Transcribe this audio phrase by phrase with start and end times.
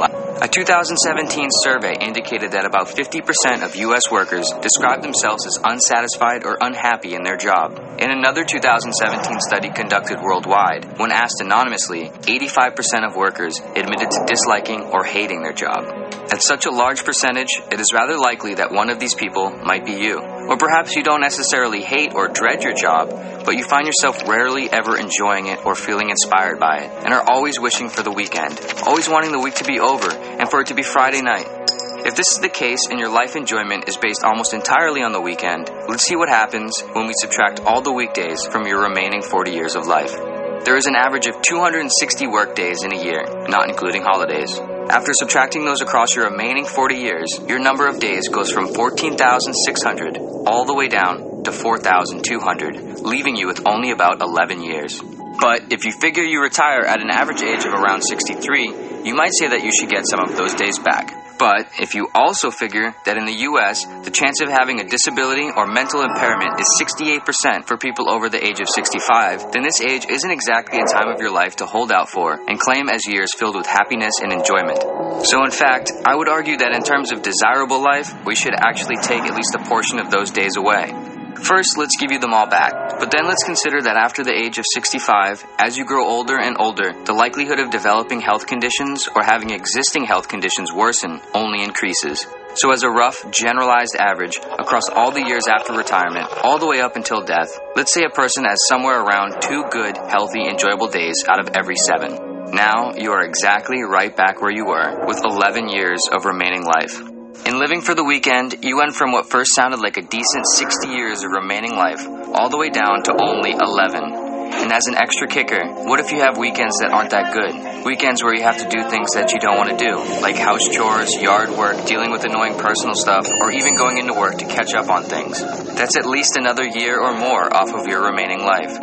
[0.00, 4.10] A 2017 survey indicated that about 50% of U.S.
[4.10, 7.76] workers describe themselves as unsatisfied or unhappy in their job.
[7.98, 14.82] In another 2017 study conducted worldwide, when asked anonymously, 85% of workers admitted to disliking
[14.88, 15.84] or hating their job.
[16.32, 19.84] At such a large percentage, it is rather likely that one of these people might
[19.84, 20.39] be you.
[20.48, 23.10] Or perhaps you don't necessarily hate or dread your job,
[23.44, 27.24] but you find yourself rarely ever enjoying it or feeling inspired by it, and are
[27.28, 30.68] always wishing for the weekend, always wanting the week to be over and for it
[30.68, 31.46] to be Friday night.
[32.06, 35.20] If this is the case and your life enjoyment is based almost entirely on the
[35.20, 39.50] weekend, let's see what happens when we subtract all the weekdays from your remaining 40
[39.50, 40.16] years of life.
[40.64, 44.58] There is an average of 260 work days in a year, not including holidays.
[44.90, 50.18] After subtracting those across your remaining 40 years, your number of days goes from 14,600
[50.18, 55.00] all the way down to 4,200, leaving you with only about 11 years.
[55.40, 59.32] But if you figure you retire at an average age of around 63, you might
[59.38, 61.14] say that you should get some of those days back.
[61.40, 65.48] But if you also figure that in the US, the chance of having a disability
[65.48, 70.04] or mental impairment is 68% for people over the age of 65, then this age
[70.04, 73.32] isn't exactly a time of your life to hold out for and claim as years
[73.34, 74.84] filled with happiness and enjoyment.
[75.24, 78.96] So, in fact, I would argue that in terms of desirable life, we should actually
[79.00, 80.92] take at least a portion of those days away.
[81.42, 82.72] First, let's give you them all back.
[82.98, 86.56] But then let's consider that after the age of 65, as you grow older and
[86.58, 92.26] older, the likelihood of developing health conditions or having existing health conditions worsen only increases.
[92.54, 96.80] So, as a rough, generalized average, across all the years after retirement, all the way
[96.80, 101.24] up until death, let's say a person has somewhere around two good, healthy, enjoyable days
[101.28, 102.52] out of every seven.
[102.52, 107.09] Now, you are exactly right back where you were, with 11 years of remaining life.
[107.46, 110.88] In living for the weekend, you went from what first sounded like a decent 60
[110.88, 114.28] years of remaining life all the way down to only 11.
[114.52, 117.86] And as an extra kicker, what if you have weekends that aren't that good?
[117.86, 120.68] Weekends where you have to do things that you don't want to do, like house
[120.68, 124.74] chores, yard work, dealing with annoying personal stuff, or even going into work to catch
[124.74, 125.40] up on things.
[125.40, 128.76] That's at least another year or more off of your remaining life.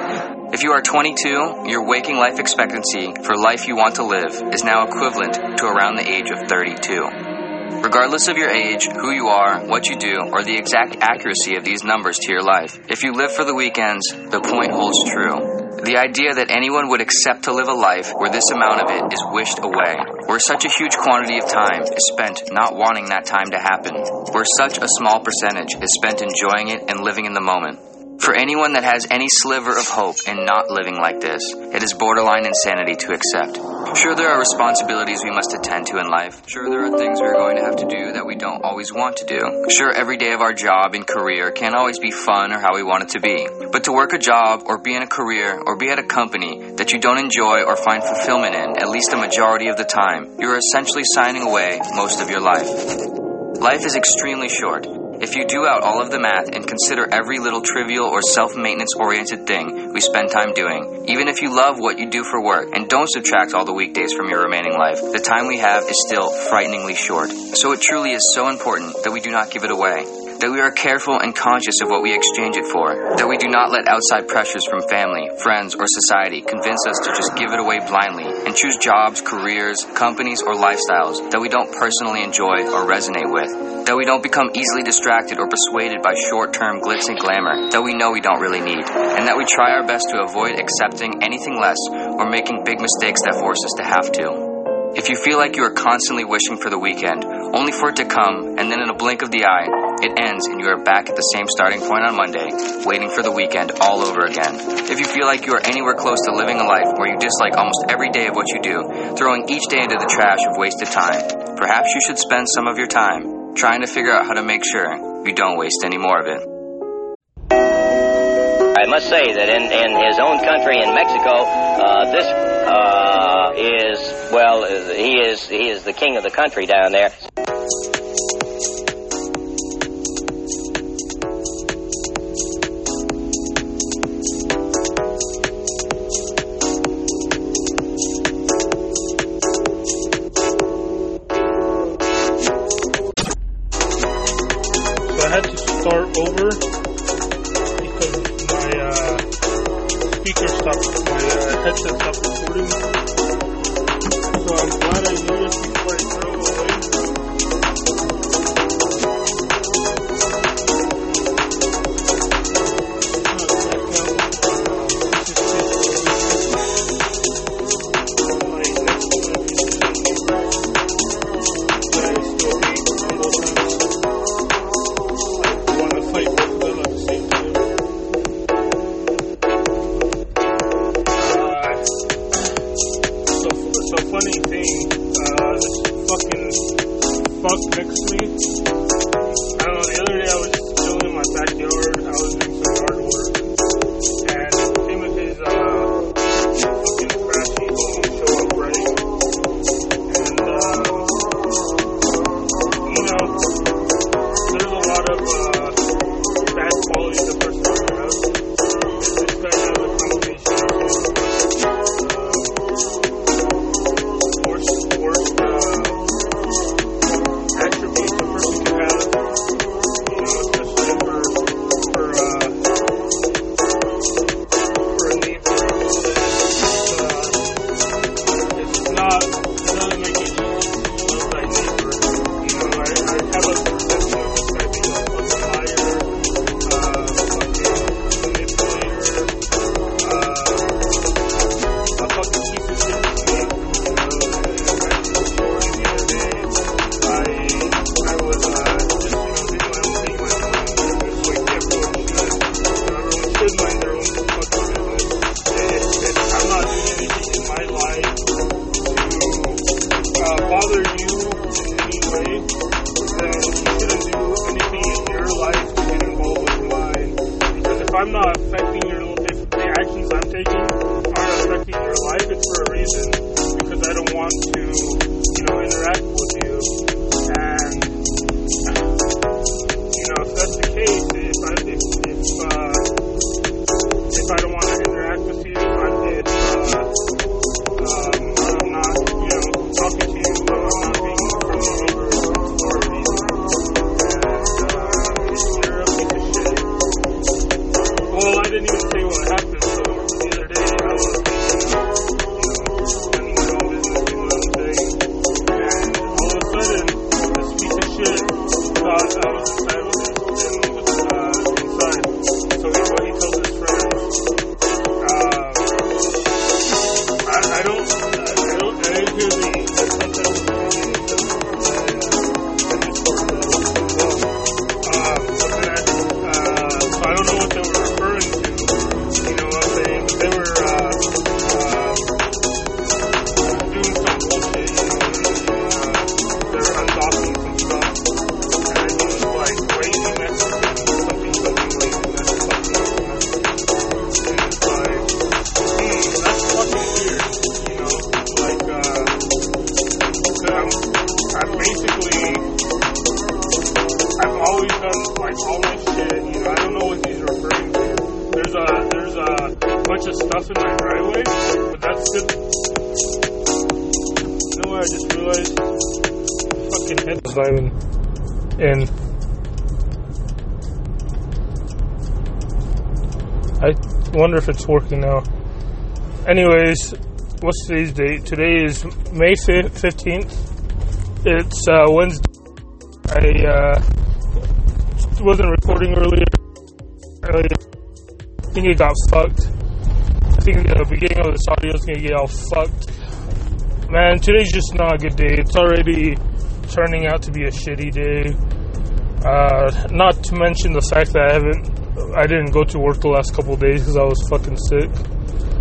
[0.52, 4.64] If you are 22, your waking life expectancy for life you want to live is
[4.64, 7.37] now equivalent to around the age of 32.
[7.84, 11.64] Regardless of your age, who you are, what you do, or the exact accuracy of
[11.64, 15.58] these numbers to your life, if you live for the weekends, the point holds true.
[15.84, 19.14] The idea that anyone would accept to live a life where this amount of it
[19.14, 19.96] is wished away,
[20.26, 23.94] where such a huge quantity of time is spent not wanting that time to happen,
[24.34, 27.97] where such a small percentage is spent enjoying it and living in the moment.
[28.20, 31.94] For anyone that has any sliver of hope in not living like this, it is
[31.94, 33.56] borderline insanity to accept.
[33.96, 36.42] Sure, there are responsibilities we must attend to in life.
[36.48, 38.92] Sure, there are things we are going to have to do that we don't always
[38.92, 39.40] want to do.
[39.70, 42.84] Sure, every day of our job and career can't always be fun or how we
[42.84, 43.48] want it to be.
[43.72, 46.74] But to work a job or be in a career or be at a company
[46.78, 50.40] that you don't enjoy or find fulfillment in, at least a majority of the time,
[50.40, 52.68] you are essentially signing away most of your life.
[53.62, 54.97] Life is extremely short.
[55.20, 58.56] If you do out all of the math and consider every little trivial or self
[58.56, 62.44] maintenance oriented thing we spend time doing, even if you love what you do for
[62.44, 65.84] work and don't subtract all the weekdays from your remaining life, the time we have
[65.90, 67.32] is still frighteningly short.
[67.32, 70.06] So it truly is so important that we do not give it away
[70.40, 73.50] that we are careful and conscious of what we exchange it for, that we do
[73.50, 77.60] not let outside pressures from family, friends, or society convince us to just give it
[77.60, 82.86] away blindly and choose jobs, careers, companies, or lifestyles that we don't personally enjoy or
[82.86, 83.50] resonate with,
[83.90, 87.82] that we don't become easily distracted or persuaded by short term glitz and glamour that
[87.82, 91.24] we know we don't really need, and that we try our best to avoid accepting
[91.24, 94.58] anything less or making big mistakes that force us to have to.
[94.98, 97.24] If you feel like you are constantly wishing for the weekend,
[97.54, 99.68] only for it to come, and then in a blink of the eye,
[100.02, 102.50] it ends and you are back at the same starting point on Monday,
[102.86, 104.54] waiting for the weekend all over again.
[104.86, 107.58] If you feel like you are anywhere close to living a life where you dislike
[107.58, 110.90] almost every day of what you do, throwing each day into the trash of wasted
[110.94, 114.44] time, perhaps you should spend some of your time trying to figure out how to
[114.44, 116.46] make sure you don't waste any more of it.
[118.78, 124.32] I must say that in, in his own country, in Mexico, uh, this uh, is
[124.32, 124.64] well,
[124.94, 127.12] he is he is the king of the country down there.
[145.28, 146.48] I had to start over
[147.84, 148.16] because
[148.48, 149.18] my uh,
[150.16, 152.70] speaker stopped, my uh, headset stopped recording.
[154.32, 155.77] So I'm glad I noticed
[362.08, 362.14] You
[364.64, 365.60] know what I just realized?
[366.72, 367.68] Fucking head was even
[368.62, 368.88] in.
[373.62, 373.76] I
[374.18, 375.22] wonder if it's working now.
[376.26, 376.94] Anyways,
[377.42, 378.26] what's today's date?
[378.26, 380.32] Today is May 15th.
[381.26, 382.24] It's uh, Wednesday.
[383.10, 383.82] I uh,
[385.20, 386.24] wasn't recording earlier.
[387.24, 387.58] earlier.
[388.48, 389.57] I think it got fucked.
[390.48, 392.88] Think the beginning of this audio is gonna get all fucked.
[393.92, 395.36] Man, today's just not a good day.
[395.44, 396.16] It's already
[396.72, 398.32] turning out to be a shitty day.
[399.28, 401.68] Uh, not to mention the fact that I haven't,
[402.16, 404.88] I didn't go to work the last couple days because I was fucking sick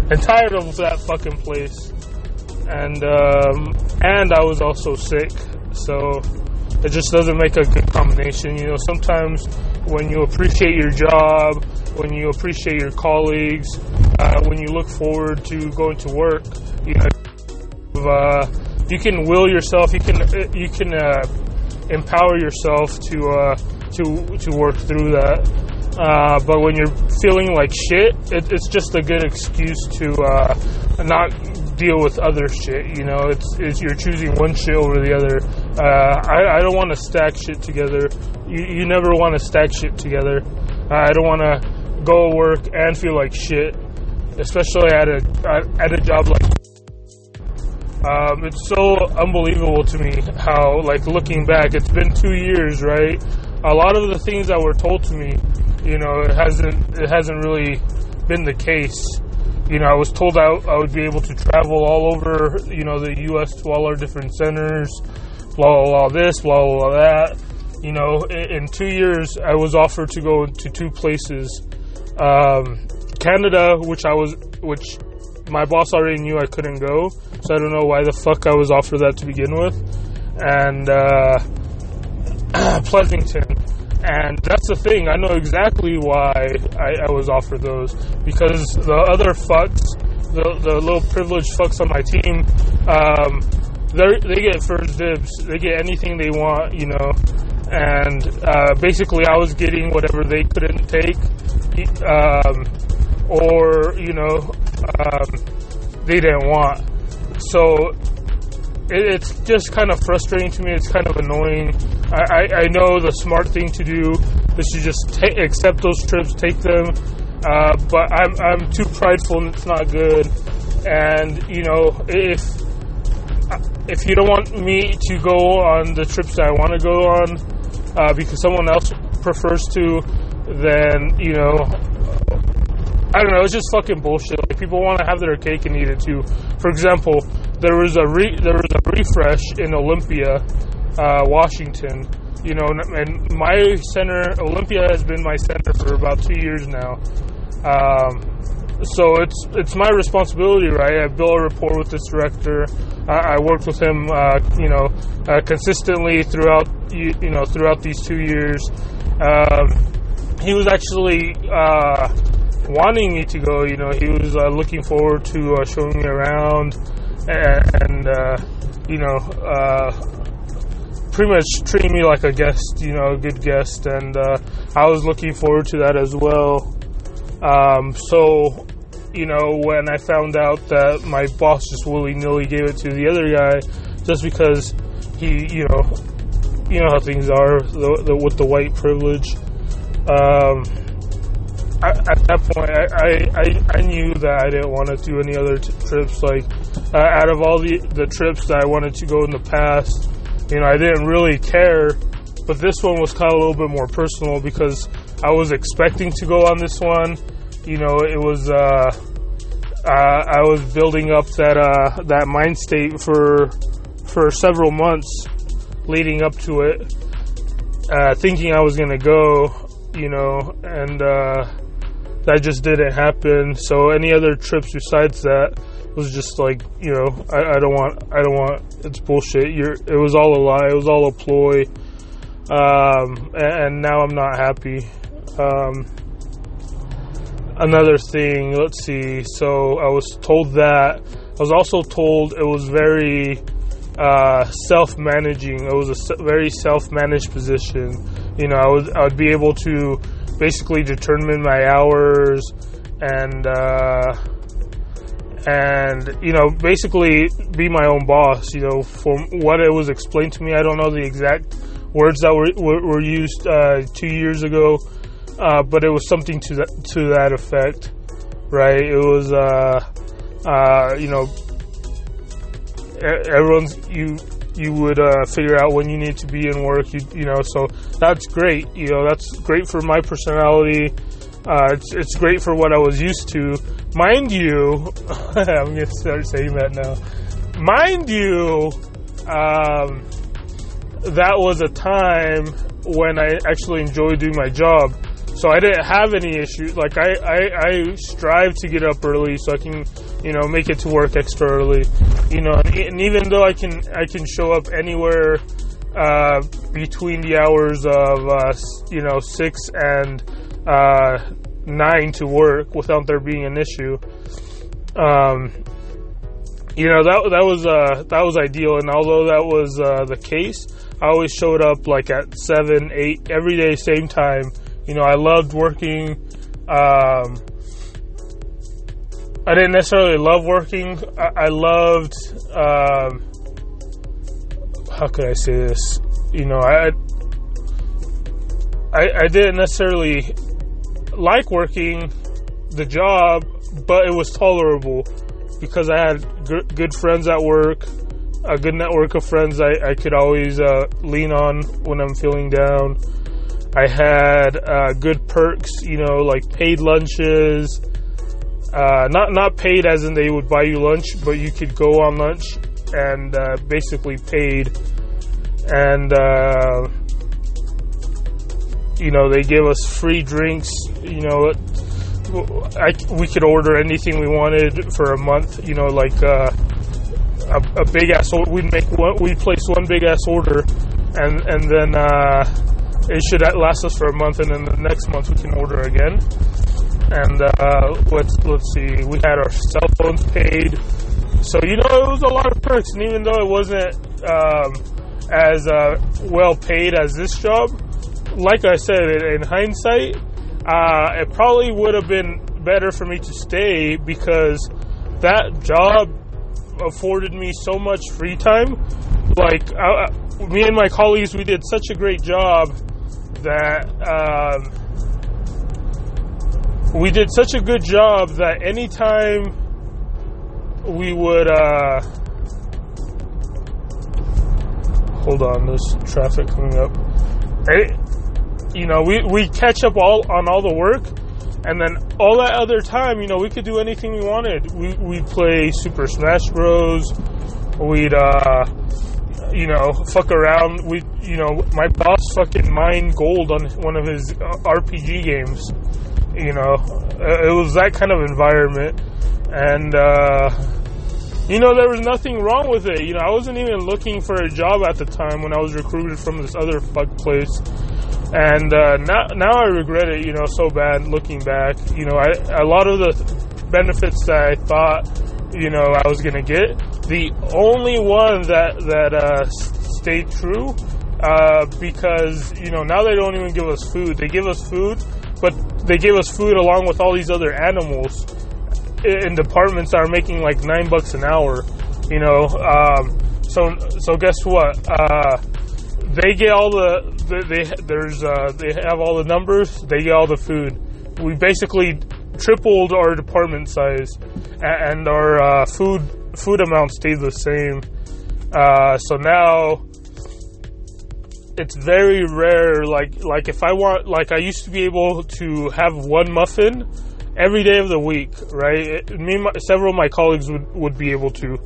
[0.07, 1.91] and tired of that fucking place.
[2.71, 3.75] And um,
[4.07, 5.35] and I was also sick,
[5.75, 6.23] so
[6.87, 8.55] it just doesn't make a good combination.
[8.55, 9.51] You know, sometimes
[9.91, 11.65] when you appreciate your job,
[11.99, 13.67] when you appreciate your colleagues,
[14.19, 16.45] uh, when you look forward to going to work,
[16.87, 16.95] you
[18.01, 18.47] uh,
[18.89, 20.17] you can will yourself, you can
[20.55, 21.23] you can uh,
[21.91, 23.55] empower yourself to uh,
[23.93, 25.67] to to work through that.
[25.99, 26.93] Uh, but when you're
[27.23, 30.53] feeling like shit, it, it's just a good excuse to uh,
[31.05, 31.33] not
[31.77, 32.99] deal with other shit.
[32.99, 35.41] You know, it's, it's you're choosing one shit over the other.
[35.81, 38.09] Uh, I, I don't want to stack shit together.
[38.47, 40.43] You, you never want to stack shit together.
[40.91, 43.75] I don't want to go to work and feel like shit,
[44.39, 45.17] especially at a
[45.81, 46.43] at a job like.
[48.07, 53.21] Um, it's so unbelievable to me how, like, looking back, it's been two years, right?
[53.65, 55.35] A lot of the things that were told to me,
[55.83, 57.81] you know, it hasn't it hasn't really
[58.29, 58.99] been the case.
[59.69, 62.85] You know, I was told I, I would be able to travel all over, you
[62.85, 63.55] know, the U.S.
[63.63, 64.91] to all our different centers,
[65.57, 67.37] blah blah blah this, blah blah, blah that.
[67.83, 71.49] You know, in, in two years, I was offered to go to two places,
[72.19, 72.87] um,
[73.19, 74.99] Canada, which I was, which
[75.51, 78.55] my boss already knew I couldn't go, so I don't know why the fuck I
[78.55, 79.77] was offered that to begin with.
[80.39, 81.39] And uh,
[82.85, 83.45] Pleasanton.
[84.05, 85.09] And that's the thing.
[85.09, 86.33] I know exactly why
[86.79, 89.83] I, I was offered those because the other fucks,
[90.31, 92.47] the, the little privileged fucks on my team,
[92.87, 93.43] um,
[93.97, 95.31] they get first dibs.
[95.43, 97.11] They get anything they want, you know.
[97.73, 101.19] And uh, basically, I was getting whatever they couldn't take,
[102.07, 102.63] um,
[103.29, 104.53] or you know,
[104.99, 105.29] um,
[106.05, 106.83] they didn't want.
[107.51, 107.91] So
[108.91, 110.73] it, it's just kind of frustrating to me.
[110.73, 111.75] It's kind of annoying.
[112.13, 114.13] I, I, I know the smart thing to do
[114.59, 116.87] is to just ta- accept those trips, take them.
[117.45, 120.27] Uh, but I'm I'm too prideful, and it's not good.
[120.87, 122.41] And you know, if
[123.89, 127.07] if you don't want me to go on the trips that I want to go
[127.07, 127.39] on
[127.97, 128.93] uh, because someone else
[129.23, 130.01] prefers to,
[130.63, 131.59] then you know,
[133.15, 133.41] I don't know.
[133.43, 134.39] It's just fucking bullshit.
[134.39, 136.23] Like people want to have their cake and eat it too.
[136.59, 137.21] For example,
[137.61, 140.43] there was a re- there was a refresh in Olympia,
[140.99, 142.09] uh, Washington.
[142.45, 146.95] You know, and my center, Olympia, has been my center for about two years now.
[147.65, 148.37] Um,
[148.83, 151.05] so it's it's my responsibility, right?
[151.05, 152.67] I built a rapport with this director.
[153.09, 154.89] I, I worked with him, uh, you know,
[155.29, 158.61] uh, consistently throughout you, you, know throughout these two years.
[159.21, 159.73] Um,
[160.43, 162.09] he was actually uh,
[162.69, 163.65] wanting me to go.
[163.65, 166.75] You know, he was uh, looking forward to uh, showing me around
[167.29, 168.37] and, and uh,
[168.89, 169.19] you know,
[171.13, 172.79] pretty much treating me like a guest.
[172.81, 174.17] You know, a good guest, and
[174.77, 176.77] I was looking forward to that as well.
[177.43, 178.67] Um, so,
[179.13, 182.91] you know, when I found out that my boss just willy nilly gave it to
[182.91, 183.61] the other guy
[184.05, 184.75] just because
[185.19, 185.83] he, you know,
[186.71, 189.37] you know how things are the, the, with the white privilege.
[190.09, 190.65] Um,
[191.83, 195.37] I, at that point, I, I, I, knew that I didn't want to do any
[195.37, 196.23] other t- trips.
[196.23, 196.45] Like,
[196.95, 200.09] uh, out of all the, the trips that I wanted to go in the past,
[200.51, 201.91] you know, I didn't really care.
[202.47, 204.89] But this one was kind of a little bit more personal because
[205.23, 207.19] I was expecting to go on this one.
[207.65, 208.91] You know, it was uh,
[209.85, 213.51] uh, I was building up that uh, that mind state for
[214.07, 215.27] for several months
[215.87, 216.95] leading up to it,
[217.91, 219.69] uh, thinking I was gonna go.
[219.95, 221.47] You know, and uh,
[222.27, 223.55] that just didn't happen.
[223.55, 225.59] So any other trips besides that
[225.97, 229.55] was just like you know I, I don't want I don't want it's bullshit.
[229.55, 230.69] You're, it was all a lie.
[230.69, 231.65] It was all a ploy.
[232.49, 234.87] Um, and, and now I'm not happy.
[235.39, 235.85] Um,
[237.57, 239.25] another thing, let's see.
[239.25, 241.01] So I was told that.
[241.01, 243.43] I was also told it was very
[243.99, 245.65] uh, self-managing.
[245.65, 247.93] It was a very self-managed position.
[248.39, 249.99] You know, I would I would be able to
[250.39, 252.43] basically determine my hours
[253.01, 254.15] and uh,
[255.47, 258.55] and you know basically be my own boss.
[258.55, 261.55] You know, from what it was explained to me, I don't know the exact
[261.93, 264.79] words that were were, used uh, two years ago
[265.39, 267.93] uh, but it was something to that to that effect,
[268.51, 268.81] right?
[268.81, 269.85] It was, uh,
[270.47, 271.29] uh, you know,
[273.03, 274.17] everyone's you
[274.57, 277.43] you would uh, figure out when you need to be in work, you you know,
[277.43, 277.67] so
[277.99, 278.67] that's great.
[278.75, 280.93] You know, that's great for my personality.
[281.47, 283.57] Uh, it's, it's great for what I was used to.
[283.95, 284.93] Mind you,
[285.37, 286.97] I'm going to start saying that now.
[287.63, 288.73] Mind you,
[289.31, 290.03] um,
[291.15, 292.47] that was a time
[292.85, 294.93] when I actually enjoyed doing my job.
[295.37, 296.77] So I didn't have any issues.
[296.77, 299.85] Like I, I, I strive to get up early so I can,
[300.27, 301.85] you know, make it to work extra early.
[302.31, 305.39] You know, and, even though I can, I can show up anywhere
[305.95, 306.43] uh,
[306.73, 308.53] between the hours of, uh,
[308.91, 310.23] you know, six and
[310.67, 311.31] uh,
[311.65, 313.97] nine to work without there being an issue.
[314.97, 315.53] Um,
[316.75, 320.17] you know that that was uh, that was ideal, and although that was uh, the
[320.17, 320.67] case,
[321.01, 324.53] I always showed up like at seven, eight every day, same time
[324.87, 326.13] you know, I loved working.
[326.69, 327.37] Um,
[329.49, 330.99] I didn't necessarily love working.
[331.17, 332.15] I, I loved.
[332.51, 333.23] Um,
[334.91, 336.01] how could I say this?
[336.33, 336.91] You know, I,
[338.93, 340.35] I, I didn't necessarily
[341.13, 342.11] like working
[342.71, 343.45] the job,
[343.87, 345.05] but it was tolerable
[345.61, 347.85] because I had g- good friends at work,
[348.45, 352.51] a good network of friends I, I could always uh, lean on when I'm feeling
[352.51, 352.97] down.
[353.77, 357.81] I had uh, good perks, you know, like paid lunches.
[358.73, 362.03] Uh, not not paid as in they would buy you lunch, but you could go
[362.03, 362.45] on lunch
[362.93, 364.77] and uh, basically paid.
[365.69, 366.89] And uh,
[368.99, 370.71] you know they give us free drinks.
[371.03, 371.53] You know,
[372.77, 375.67] I, we could order anything we wanted for a month.
[375.67, 376.51] You know, like uh,
[377.49, 378.31] a, a big ass.
[378.49, 379.17] We'd make one.
[379.21, 380.65] We place one big ass order
[381.17, 382.45] and and then uh,
[383.09, 385.81] it should last us for a month, and then the next month we can order
[385.83, 386.21] again.
[387.09, 390.77] And uh, let's let's see, we had our cell phones paid,
[391.41, 393.95] so you know it was a lot of perks, and even though it wasn't
[394.29, 394.73] um,
[395.31, 397.71] as uh, well paid as this job,
[398.37, 400.17] like I said, in hindsight,
[400.67, 404.59] uh, it probably would have been better for me to stay because
[405.21, 406.11] that job
[406.85, 408.75] afforded me so much free time.
[409.37, 412.75] Like uh, me and my colleagues, we did such a great job
[413.43, 414.86] that um,
[416.97, 419.45] we did such a good job that anytime
[420.85, 422.01] we would uh,
[425.23, 426.97] hold on, there's traffic coming up.
[427.69, 427.97] Hey,
[428.75, 431.05] you know, we we catch up all on all the work
[431.67, 434.71] and then all that other time, you know, we could do anything we wanted.
[434.73, 437.13] We we'd play Super Smash Bros.
[437.79, 438.65] We'd uh,
[439.53, 440.87] you know, fuck around.
[440.87, 445.73] We, you know, my boss fucking mined gold on one of his uh, RPG games.
[446.37, 446.77] You know,
[447.19, 449.01] uh, it was that kind of environment,
[449.51, 450.51] and uh,
[451.49, 453.05] you know, there was nothing wrong with it.
[453.05, 455.75] You know, I wasn't even looking for a job at the time when I was
[455.75, 457.61] recruited from this other fuck place
[458.33, 461.77] and uh, now now I regret it, you know, so bad looking back.
[461.97, 463.13] You know, I, a lot of the
[463.71, 465.07] benefits that I thought,
[465.55, 466.77] you know, I was gonna get,
[467.07, 469.45] the only one that that uh,
[470.01, 470.75] stayed true,
[471.21, 474.17] uh, because you know now they don't even give us food.
[474.17, 474.99] They give us food,
[475.41, 475.55] but
[475.87, 478.27] they give us food along with all these other animals
[479.05, 481.65] in departments that are making like nine bucks an hour.
[482.11, 484.79] You know, um, so so guess what?
[484.89, 485.37] Uh,
[486.15, 487.17] they get all the
[487.49, 489.83] they there's uh, they have all the numbers.
[489.83, 490.79] They get all the food.
[491.21, 491.99] We basically
[492.39, 494.11] tripled our department size,
[494.63, 496.03] and our uh, food
[496.37, 497.81] food amount stayed the same.
[498.53, 499.86] Uh, so now
[501.59, 502.85] it's very rare.
[502.85, 506.89] Like like if I want like I used to be able to have one muffin
[507.37, 508.79] every day of the week, right?
[508.79, 511.59] It, me, my, several of my colleagues would would be able to.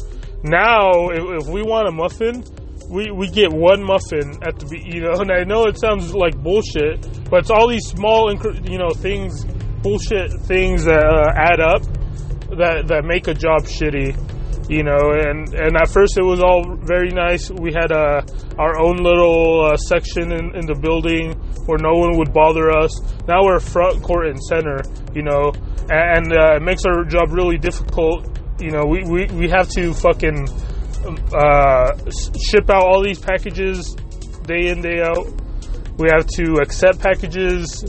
[0.42, 2.44] Now, if, if we want a muffin,
[2.90, 6.36] we, we get one muffin at the you know and I know it sounds like
[6.36, 7.00] bullshit
[7.30, 9.44] but it's all these small you know things
[9.82, 11.82] bullshit things that uh, add up
[12.58, 14.16] that that make a job shitty
[14.70, 17.50] you know and and at first it was all very nice.
[17.50, 18.22] We had uh,
[18.56, 21.32] our own little uh, section in, in the building
[21.66, 22.94] where no one would bother us.
[23.26, 24.78] Now we're front court and center
[25.12, 25.52] you know
[25.90, 28.28] and uh, it makes our job really difficult.
[28.60, 30.46] You know we, we, we have to fucking
[31.34, 31.90] uh,
[32.38, 33.96] ship out all these packages
[34.46, 35.26] day in day out.
[35.98, 37.84] We have to accept packages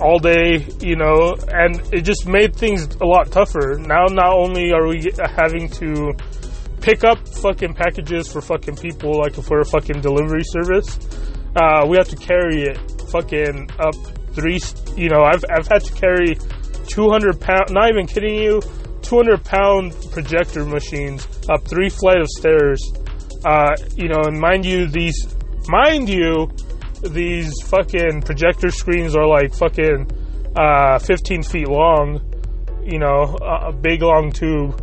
[0.00, 3.78] all day, you know, and it just made things a lot tougher.
[3.78, 6.12] Now, not only are we having to
[6.80, 10.98] pick up fucking packages for fucking people, like for a fucking delivery service,
[11.56, 12.78] uh, we have to carry it
[13.10, 13.94] fucking up
[14.34, 14.60] three.
[14.96, 16.36] You know, I've I've had to carry
[16.88, 17.70] 200 pound.
[17.70, 18.62] Not even kidding you.
[19.02, 22.82] 200 pound projector machines up three flight of stairs.
[23.44, 25.34] Uh, you know, and mind you, these,
[25.68, 26.50] mind you,
[27.12, 30.10] these fucking projector screens are like fucking
[30.56, 32.20] uh, 15 feet long.
[32.84, 34.80] You know, a big long tube.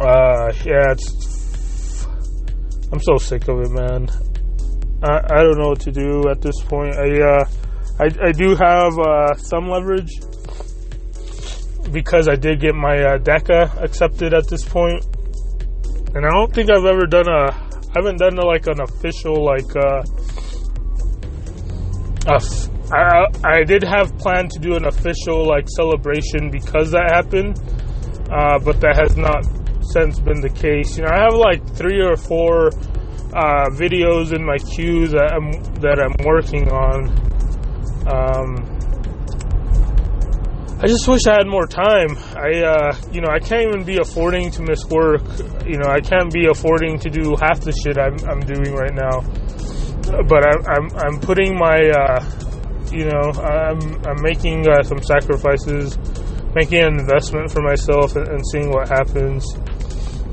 [0.00, 2.06] Uh, yeah, it's.
[2.90, 4.08] I'm so sick of it, man.
[5.02, 6.96] I, I don't know what to do at this point.
[6.96, 7.44] I uh,
[8.00, 10.10] I, I do have uh, some leverage
[11.92, 13.18] because I did get my uh,
[13.80, 15.04] accepted at this point,
[16.14, 17.63] and I don't think I've ever done a,
[17.94, 20.02] I haven't done like an official like, uh,
[22.90, 27.56] I, I did have planned to do an official like celebration because that happened,
[28.32, 29.44] uh, but that has not
[29.92, 30.98] since been the case.
[30.98, 32.68] You know, I have like three or four
[33.32, 37.10] uh, videos in my queue that I'm that I'm working on.
[38.10, 38.73] Um,
[40.84, 42.12] I just wish I had more time.
[42.36, 45.22] I, uh, you know, I can't even be affording to miss work.
[45.64, 48.92] You know, I can't be affording to do half the shit I'm, I'm doing right
[48.92, 49.24] now.
[50.28, 52.20] But I, I'm, I'm putting my, uh,
[52.92, 55.96] you know, I'm, I'm making uh, some sacrifices,
[56.54, 59.40] making an investment for myself, and, and seeing what happens.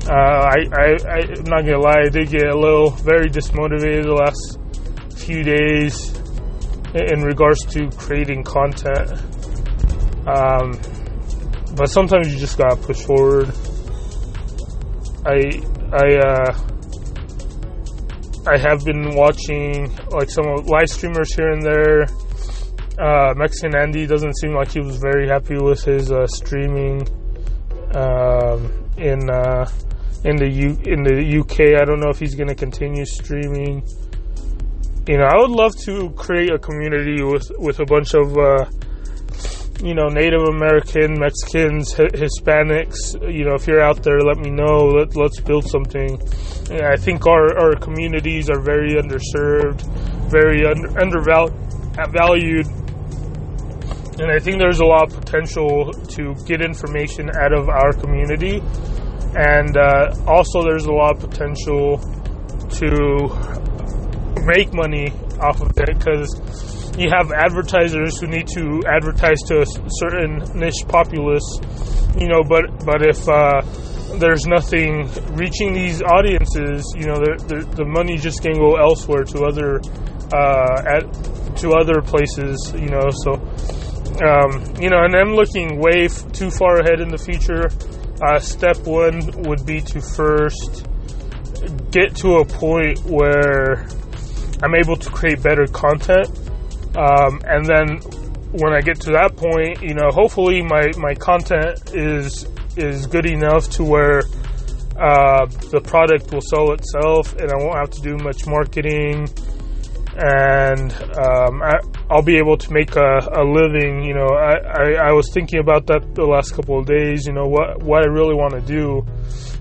[0.04, 4.20] Uh, I, I, I'm not gonna lie, I did get a little very dismotivated the
[4.20, 4.60] last
[5.16, 6.12] few days
[6.92, 9.31] in regards to creating content.
[10.26, 10.78] Um,
[11.76, 13.50] but sometimes you just gotta push forward.
[15.24, 15.60] I
[15.92, 16.58] I uh,
[18.46, 22.06] I have been watching like some live streamers here and there.
[22.98, 27.08] Uh, Mexican Andy doesn't seem like he was very happy with his uh, streaming
[27.94, 29.68] um, in uh,
[30.24, 31.80] in the U in the UK.
[31.80, 33.82] I don't know if he's going to continue streaming.
[35.06, 38.66] You know, I would love to create a community with with a bunch of uh,
[39.82, 43.12] you know Native American, Mexicans, H- Hispanics.
[43.22, 44.86] You know, if you're out there, let me know.
[44.86, 46.20] Let let's build something.
[46.70, 49.82] Yeah, I think our our communities are very underserved,
[50.30, 52.66] very under, undervalued
[54.20, 58.62] and I think there's a lot of potential to get information out of our community,
[59.34, 61.98] and uh, also there's a lot of potential
[62.78, 63.28] to
[64.44, 66.28] make money off of it because
[66.98, 71.58] you have advertisers who need to advertise to a certain niche populace,
[72.18, 72.42] you know.
[72.42, 73.62] But but if uh,
[74.18, 79.24] there's nothing reaching these audiences, you know, the, the, the money just can go elsewhere
[79.24, 79.80] to other
[80.32, 83.08] uh, at, to other places, you know.
[83.10, 83.40] So
[84.20, 87.70] um, you know, and I'm looking way f- too far ahead in the future.
[88.20, 90.86] Uh, step one would be to first
[91.90, 93.86] get to a point where
[94.62, 96.28] I'm able to create better content.
[96.96, 97.98] Um, and then
[98.52, 103.26] when I get to that point, you know, hopefully my, my content is is good
[103.26, 104.22] enough to where
[104.98, 109.28] uh, the product will sell itself and I won't have to do much marketing
[110.16, 114.04] and um, I, will be able to make a, a living.
[114.04, 117.26] You know, I, I, I, was thinking about that the last couple of days.
[117.26, 119.06] You know, what what I really want to do,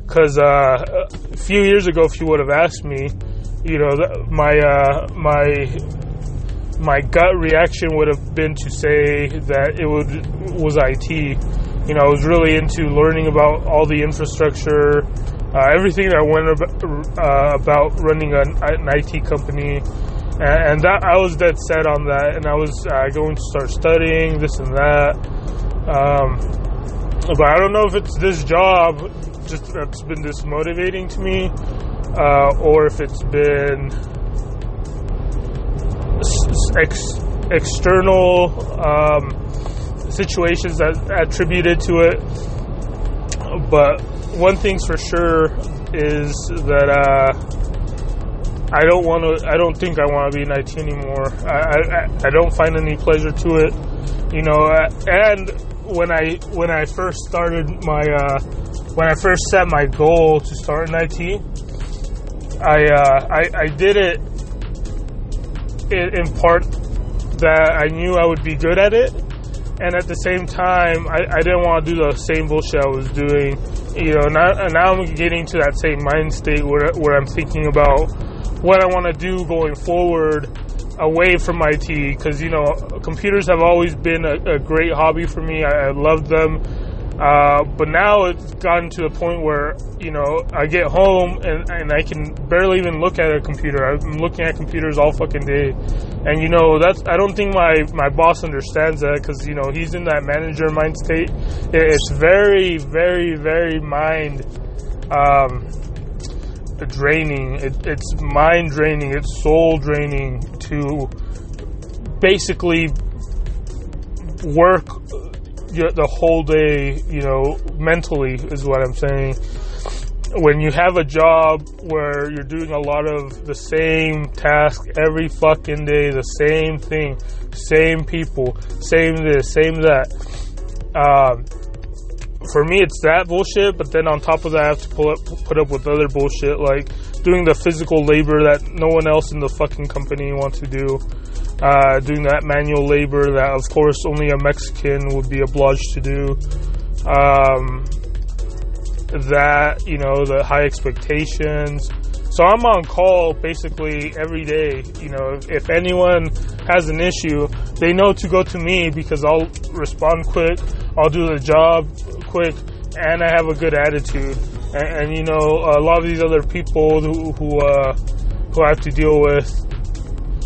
[0.06, 3.10] because uh, a few years ago, if you would have asked me,
[3.64, 3.92] you know,
[4.30, 5.72] my uh, my
[6.82, 10.10] my gut reaction would have been to say that it would
[10.60, 11.10] was IT.
[11.88, 15.02] You know, I was really into learning about all the infrastructure,
[15.54, 16.74] uh, everything that went about,
[17.18, 19.82] uh, about running an, an IT company
[20.42, 23.70] and, that I was dead set on that, and I was uh, going to start
[23.70, 25.14] studying this and that.
[25.86, 26.40] Um,
[27.38, 28.98] but I don't know if it's this job
[29.46, 31.52] just that's been dismotivating to me,
[32.18, 33.90] uh, or if it's been
[36.78, 37.20] ex-
[37.52, 39.30] external um,
[40.12, 42.20] situations that attributed to it.
[43.70, 44.02] But
[44.38, 45.46] one thing's for sure
[45.94, 46.32] is
[46.68, 46.90] that.
[46.90, 47.58] Uh,
[48.74, 49.46] I don't want to.
[49.46, 51.28] I don't think I want to be in IT anymore.
[51.44, 53.74] I, I, I don't find any pleasure to it,
[54.32, 54.72] you know.
[55.12, 55.52] And
[55.92, 58.40] when I when I first started my uh,
[58.96, 61.42] when I first set my goal to start in IT,
[62.64, 64.22] I uh, I, I did it
[65.92, 66.64] in, part
[67.40, 69.14] that I knew I would be good at it,
[69.82, 72.90] and at the same time, I, I didn't want to do the same bullshit I
[72.90, 73.58] was doing.
[73.98, 77.68] You know, now, now I'm getting to that same mind state where where I'm thinking
[77.68, 78.14] about
[78.62, 80.48] what I want to do going forward
[81.00, 82.64] away from IT because you know
[83.02, 85.64] computers have always been a, a great hobby for me.
[85.64, 86.62] I, I love them,
[87.22, 91.70] uh, but now it's gotten to a point where you know I get home and,
[91.70, 93.86] and I can barely even look at a computer.
[93.86, 95.70] I'm looking at computers all fucking day,
[96.26, 99.70] and you know that's I don't think my my boss understands that because you know
[99.72, 101.30] he's in that manager mind state.
[101.72, 104.42] It's very very very mind.
[105.12, 105.70] Um,
[106.88, 107.56] draining.
[107.56, 109.14] It, it's mind draining.
[109.14, 111.08] It's soul draining to
[112.20, 112.90] basically
[114.44, 114.88] work
[115.72, 117.02] the whole day.
[117.08, 119.36] You know, mentally is what I'm saying.
[120.34, 125.28] When you have a job where you're doing a lot of the same task every
[125.28, 127.20] fucking day, the same thing,
[127.54, 130.08] same people, same this, same that.
[130.96, 131.44] Um,
[132.52, 133.78] for me, it's that bullshit.
[133.78, 136.08] But then on top of that, I have to pull up, put up with other
[136.08, 136.90] bullshit like
[137.24, 141.00] doing the physical labor that no one else in the fucking company wants to do.
[141.62, 146.02] Uh, doing that manual labor that, of course, only a Mexican would be obliged to
[146.02, 146.36] do.
[147.06, 147.86] Um,
[149.12, 151.90] that you know the high expectations.
[152.32, 154.84] So I'm on call basically every day.
[155.02, 156.32] You know, if, anyone
[156.66, 160.58] has an issue, they know to go to me because I'll respond quick.
[160.98, 161.92] I'll do the job
[162.28, 162.56] quick,
[162.98, 164.38] and I have a good attitude.
[164.74, 167.94] And, and you know, a lot of these other people who who, uh,
[168.54, 169.71] who I have to deal with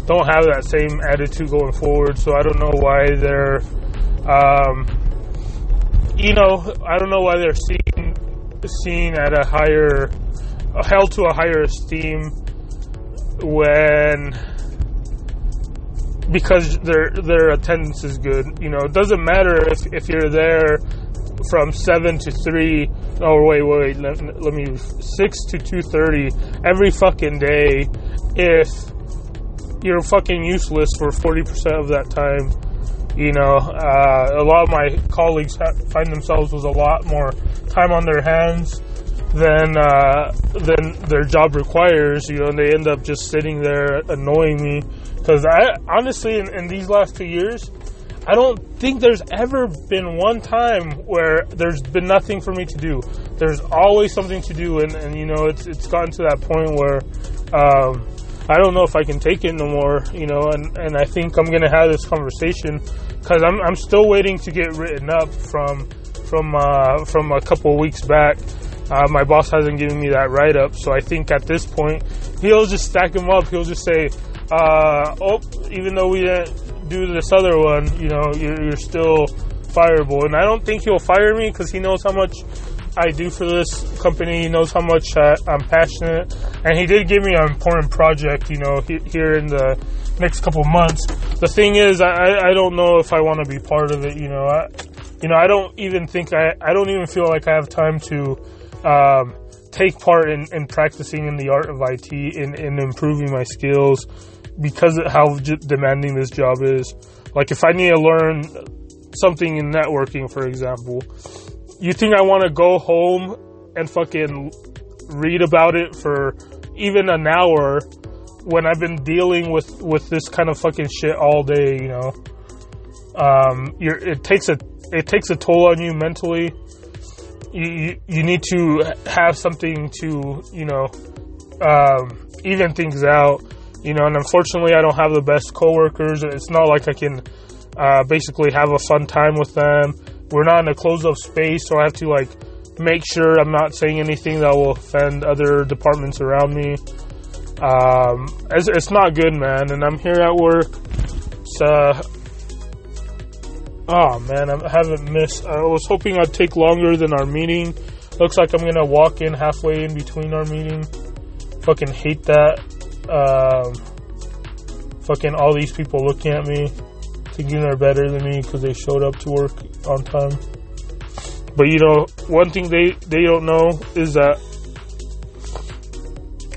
[0.05, 2.17] don't have that same attitude going forward.
[2.17, 3.61] So I don't know why they're,
[4.29, 4.85] um,
[6.15, 8.13] you know, I don't know why they're seen
[8.83, 10.09] seen at a higher,
[10.85, 12.31] held to a higher esteem
[13.41, 14.33] when
[16.31, 18.45] because their their attendance is good.
[18.59, 20.79] You know, it doesn't matter if, if you're there
[21.49, 22.89] from seven to three.
[23.21, 26.29] Oh wait, wait, let, let me six to two thirty
[26.63, 27.87] every fucking day.
[28.35, 28.69] If
[29.83, 32.51] you're fucking useless for forty percent of that time,
[33.17, 37.31] you know, uh, a lot of my colleagues find themselves with a lot more
[37.69, 38.81] time on their hands
[39.33, 42.27] than uh, than their job requires.
[42.29, 44.81] You know, and they end up just sitting there annoying me
[45.17, 47.71] because I honestly in, in these last two years.
[48.27, 52.75] I don't think there's ever been one time where there's been nothing for me to
[52.75, 52.99] do.
[53.37, 56.73] There's always something to do, and, and you know, it's it's gotten to that point
[56.73, 57.01] where
[57.53, 58.03] um,
[58.49, 61.05] I don't know if I can take it no more, you know, and, and I
[61.05, 62.79] think I'm gonna have this conversation
[63.19, 65.89] because I'm I'm still waiting to get written up from
[66.29, 68.37] from uh, from a couple weeks back.
[68.91, 72.03] Uh, my boss hasn't given me that write up, so I think at this point
[72.39, 73.47] he'll just stack them up.
[73.47, 74.09] He'll just say,
[74.51, 75.39] uh, "Oh,
[75.71, 79.25] even though we didn't do this other one, you know, you're, you're still
[79.75, 80.23] fireable.
[80.25, 82.33] And I don't think he'll fire me because he knows how much
[82.97, 84.43] I do for this company.
[84.43, 88.49] He knows how much uh, I'm passionate, and he did give me an important project.
[88.49, 89.77] You know, he, here in the
[90.19, 91.05] next couple months.
[91.39, 94.17] The thing is, I, I don't know if I want to be part of it.
[94.17, 94.67] You know, I,
[95.21, 97.99] you know, I don't even think I I don't even feel like I have time
[98.11, 98.37] to.
[98.83, 99.35] Um,
[99.71, 103.43] take part in, in practicing in the art of IT and in, in improving my
[103.43, 104.07] skills
[104.61, 105.35] because of how
[105.67, 106.93] demanding this job is.
[107.35, 108.43] Like if I need to learn
[109.15, 111.03] something in networking, for example,
[111.79, 113.35] you think I want to go home
[113.75, 114.51] and fucking
[115.09, 116.35] read about it for
[116.75, 117.81] even an hour
[118.43, 122.13] when I've been dealing with with this kind of fucking shit all day, you know?
[123.15, 124.57] Um, it takes a
[124.91, 126.53] it takes a toll on you mentally.
[127.53, 130.87] You, you, you need to have something to you know
[131.61, 133.41] um, even things out
[133.85, 136.23] you know, and unfortunately, I don't have the best coworkers.
[136.23, 137.21] It's not like I can
[137.77, 139.93] uh, basically have a fun time with them.
[140.31, 142.29] We're not in a closed up space, so I have to like
[142.79, 146.75] make sure I'm not saying anything that will offend other departments around me.
[147.61, 149.71] Um, it's, it's, not good, man.
[149.71, 150.73] And I'm here at work.
[151.45, 151.91] So,
[153.87, 155.45] oh man, I haven't missed.
[155.45, 157.73] I was hoping I'd take longer than our meeting.
[158.19, 160.83] Looks like I'm gonna walk in halfway in between our meeting.
[161.61, 162.59] Fucking hate that
[163.09, 163.73] um,
[165.01, 166.69] fucking all these people looking at me
[167.35, 169.51] thinking they're better than me because they showed up to work
[169.87, 170.31] on time.
[171.55, 174.39] But you know, one thing they they don't know is that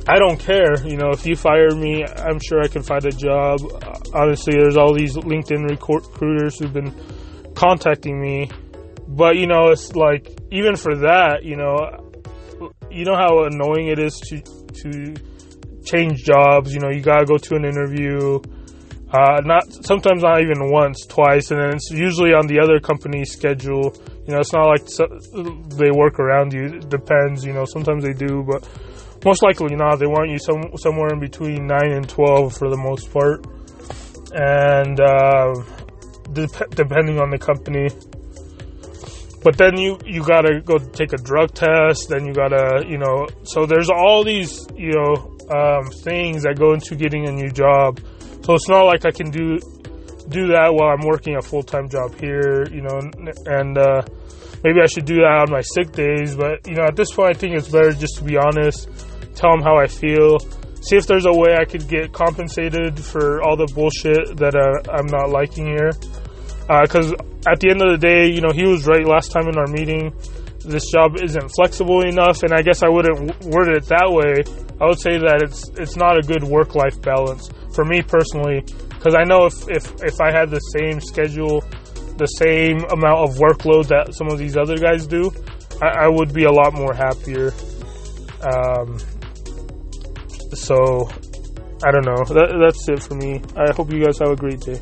[0.08, 0.74] I don't care.
[0.86, 3.60] You know, if you fire me, I'm sure I can find a job.
[4.14, 6.94] Honestly, there's all these LinkedIn recruiters who've been
[7.54, 8.50] contacting me.
[9.06, 11.76] But you know, it's like even for that, you know,
[12.90, 15.14] you know how annoying it is to to
[15.84, 16.72] change jobs.
[16.72, 18.40] You know, you gotta go to an interview.
[19.10, 23.32] Uh, not sometimes not even once, twice, and then it's usually on the other company's
[23.32, 23.94] schedule.
[24.26, 24.84] You know, it's not like
[25.78, 26.64] they work around you.
[26.66, 27.42] It depends.
[27.44, 28.68] You know, sometimes they do, but
[29.24, 29.96] most likely not.
[29.96, 33.46] They want you some somewhere in between nine and twelve for the most part,
[34.34, 35.54] and uh,
[36.34, 37.88] de- depending on the company.
[39.42, 42.10] But then you you gotta go take a drug test.
[42.10, 43.26] Then you gotta you know.
[43.44, 48.00] So there's all these you know um, things that go into getting a new job.
[48.42, 49.58] So it's not like I can do
[50.28, 53.00] do that while I'm working a full time job here, you know,
[53.46, 54.02] and uh,
[54.62, 56.36] maybe I should do that on my sick days.
[56.36, 58.88] But you know, at this point, I think it's better just to be honest,
[59.34, 60.38] tell them how I feel,
[60.82, 64.90] see if there's a way I could get compensated for all the bullshit that uh,
[64.92, 65.90] I'm not liking here.
[66.68, 69.48] Because uh, at the end of the day, you know, he was right last time
[69.48, 70.12] in our meeting
[70.64, 74.44] this job isn't flexible enough, and I guess I wouldn't word it that way.
[74.80, 78.62] I would say that it's it's not a good work life balance for me personally,
[78.88, 81.60] because I know if, if if I had the same schedule,
[82.16, 85.32] the same amount of workload that some of these other guys do,
[85.82, 87.52] I, I would be a lot more happier.
[88.42, 88.98] Um,
[90.54, 91.08] so
[91.84, 92.22] I don't know.
[92.34, 93.42] That, that's it for me.
[93.56, 94.80] I hope you guys have a great day.